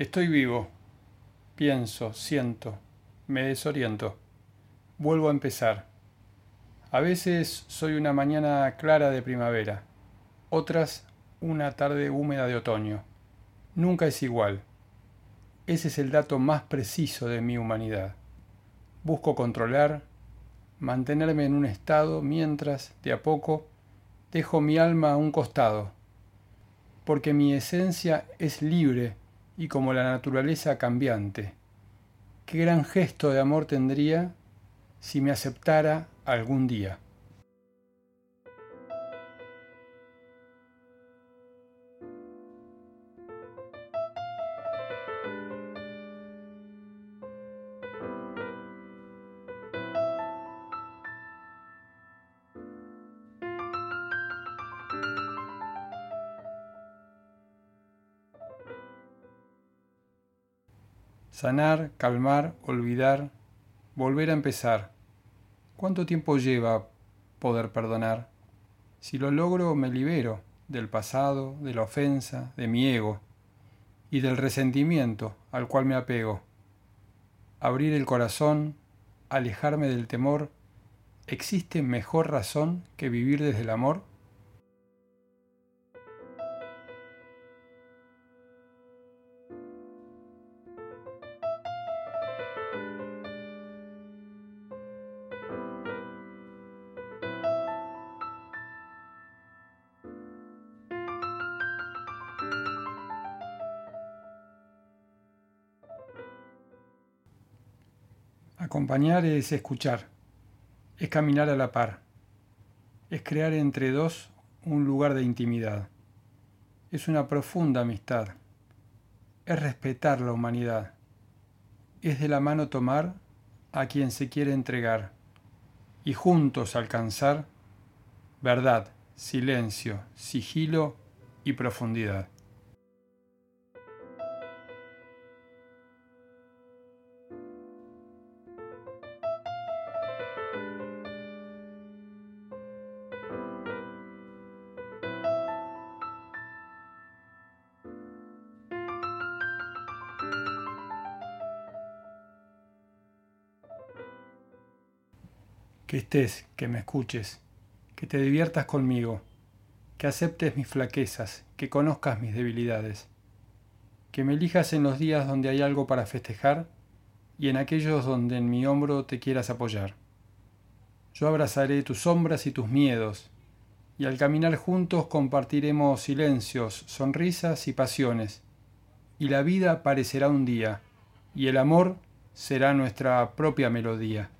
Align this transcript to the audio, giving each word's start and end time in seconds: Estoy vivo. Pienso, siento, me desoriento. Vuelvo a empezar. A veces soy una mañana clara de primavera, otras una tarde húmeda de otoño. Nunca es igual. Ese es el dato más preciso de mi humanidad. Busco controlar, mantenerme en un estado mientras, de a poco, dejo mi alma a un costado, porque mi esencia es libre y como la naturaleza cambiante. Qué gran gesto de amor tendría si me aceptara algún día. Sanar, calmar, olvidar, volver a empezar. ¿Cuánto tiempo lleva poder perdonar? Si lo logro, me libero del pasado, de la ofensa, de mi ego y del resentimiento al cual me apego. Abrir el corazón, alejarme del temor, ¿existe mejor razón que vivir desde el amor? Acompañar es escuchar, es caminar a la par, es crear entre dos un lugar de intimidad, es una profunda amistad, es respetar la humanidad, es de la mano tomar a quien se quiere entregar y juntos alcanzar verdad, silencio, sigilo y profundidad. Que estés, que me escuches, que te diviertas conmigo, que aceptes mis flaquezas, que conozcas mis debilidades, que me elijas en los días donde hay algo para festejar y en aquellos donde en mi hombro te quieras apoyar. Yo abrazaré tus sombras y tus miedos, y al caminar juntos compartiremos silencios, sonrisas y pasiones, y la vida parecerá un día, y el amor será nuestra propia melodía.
Estoy 0.00 0.28
vivo. 0.28 0.66
Pienso, 1.56 2.14
siento, 2.14 2.78
me 3.26 3.42
desoriento. 3.42 4.16
Vuelvo 4.96 5.28
a 5.28 5.30
empezar. 5.30 5.88
A 6.90 7.00
veces 7.00 7.66
soy 7.68 7.96
una 7.96 8.14
mañana 8.14 8.76
clara 8.78 9.10
de 9.10 9.20
primavera, 9.20 9.82
otras 10.48 11.06
una 11.42 11.72
tarde 11.72 12.08
húmeda 12.08 12.46
de 12.46 12.56
otoño. 12.56 13.04
Nunca 13.74 14.06
es 14.06 14.22
igual. 14.22 14.62
Ese 15.66 15.88
es 15.88 15.98
el 15.98 16.10
dato 16.10 16.38
más 16.38 16.62
preciso 16.62 17.28
de 17.28 17.42
mi 17.42 17.58
humanidad. 17.58 18.14
Busco 19.04 19.34
controlar, 19.34 20.00
mantenerme 20.78 21.44
en 21.44 21.52
un 21.52 21.66
estado 21.66 22.22
mientras, 22.22 22.94
de 23.02 23.12
a 23.12 23.22
poco, 23.22 23.66
dejo 24.32 24.62
mi 24.62 24.78
alma 24.78 25.12
a 25.12 25.18
un 25.18 25.30
costado, 25.30 25.92
porque 27.04 27.34
mi 27.34 27.52
esencia 27.52 28.24
es 28.38 28.62
libre 28.62 29.19
y 29.60 29.68
como 29.68 29.92
la 29.92 30.04
naturaleza 30.04 30.78
cambiante. 30.78 31.52
Qué 32.46 32.56
gran 32.56 32.82
gesto 32.82 33.28
de 33.28 33.40
amor 33.40 33.66
tendría 33.66 34.32
si 35.00 35.20
me 35.20 35.30
aceptara 35.30 36.06
algún 36.24 36.66
día. 36.66 36.98
Sanar, 61.40 61.92
calmar, 61.96 62.52
olvidar, 62.64 63.30
volver 63.94 64.28
a 64.28 64.34
empezar. 64.34 64.92
¿Cuánto 65.74 66.04
tiempo 66.04 66.36
lleva 66.36 66.88
poder 67.38 67.72
perdonar? 67.72 68.28
Si 69.00 69.16
lo 69.16 69.30
logro, 69.30 69.74
me 69.74 69.88
libero 69.88 70.42
del 70.68 70.90
pasado, 70.90 71.56
de 71.62 71.72
la 71.72 71.80
ofensa, 71.80 72.52
de 72.58 72.68
mi 72.68 72.88
ego 72.88 73.22
y 74.10 74.20
del 74.20 74.36
resentimiento 74.36 75.34
al 75.50 75.66
cual 75.66 75.86
me 75.86 75.94
apego. 75.94 76.42
Abrir 77.58 77.94
el 77.94 78.04
corazón, 78.04 78.76
alejarme 79.30 79.88
del 79.88 80.08
temor, 80.08 80.50
¿existe 81.26 81.80
mejor 81.80 82.30
razón 82.30 82.84
que 82.98 83.08
vivir 83.08 83.40
desde 83.40 83.62
el 83.62 83.70
amor? 83.70 84.02
Acompañar 108.70 109.24
es 109.24 109.50
escuchar, 109.50 110.06
es 110.96 111.08
caminar 111.08 111.48
a 111.48 111.56
la 111.56 111.72
par, 111.72 112.02
es 113.10 113.20
crear 113.20 113.52
entre 113.52 113.90
dos 113.90 114.30
un 114.64 114.84
lugar 114.84 115.14
de 115.14 115.24
intimidad, 115.24 115.88
es 116.92 117.08
una 117.08 117.26
profunda 117.26 117.80
amistad, 117.80 118.28
es 119.44 119.60
respetar 119.60 120.20
la 120.20 120.30
humanidad, 120.30 120.94
es 122.00 122.20
de 122.20 122.28
la 122.28 122.38
mano 122.38 122.68
tomar 122.68 123.14
a 123.72 123.86
quien 123.86 124.12
se 124.12 124.28
quiere 124.28 124.52
entregar 124.52 125.14
y 126.04 126.14
juntos 126.14 126.76
alcanzar 126.76 127.46
verdad, 128.40 128.92
silencio, 129.16 129.98
sigilo 130.14 130.94
y 131.42 131.54
profundidad. 131.54 132.28
Que 155.90 155.96
estés, 155.96 156.46
que 156.54 156.68
me 156.68 156.78
escuches, 156.78 157.40
que 157.96 158.06
te 158.06 158.18
diviertas 158.18 158.64
conmigo, 158.64 159.22
que 159.98 160.06
aceptes 160.06 160.56
mis 160.56 160.68
flaquezas, 160.68 161.42
que 161.56 161.68
conozcas 161.68 162.20
mis 162.20 162.32
debilidades, 162.32 163.08
que 164.12 164.22
me 164.22 164.34
elijas 164.34 164.72
en 164.72 164.84
los 164.84 165.00
días 165.00 165.26
donde 165.26 165.48
hay 165.48 165.62
algo 165.62 165.88
para 165.88 166.06
festejar 166.06 166.68
y 167.40 167.48
en 167.48 167.56
aquellos 167.56 168.04
donde 168.04 168.36
en 168.36 168.48
mi 168.48 168.66
hombro 168.66 169.04
te 169.04 169.18
quieras 169.18 169.50
apoyar. 169.50 169.96
Yo 171.12 171.26
abrazaré 171.26 171.82
tus 171.82 172.02
sombras 172.02 172.46
y 172.46 172.52
tus 172.52 172.68
miedos, 172.68 173.28
y 173.98 174.04
al 174.04 174.16
caminar 174.16 174.54
juntos 174.54 175.08
compartiremos 175.08 176.02
silencios, 176.02 176.84
sonrisas 176.86 177.66
y 177.66 177.72
pasiones, 177.72 178.42
y 179.18 179.28
la 179.28 179.42
vida 179.42 179.82
parecerá 179.82 180.28
un 180.28 180.44
día, 180.44 180.82
y 181.34 181.48
el 181.48 181.56
amor 181.56 181.96
será 182.32 182.74
nuestra 182.74 183.32
propia 183.32 183.70
melodía. 183.70 184.30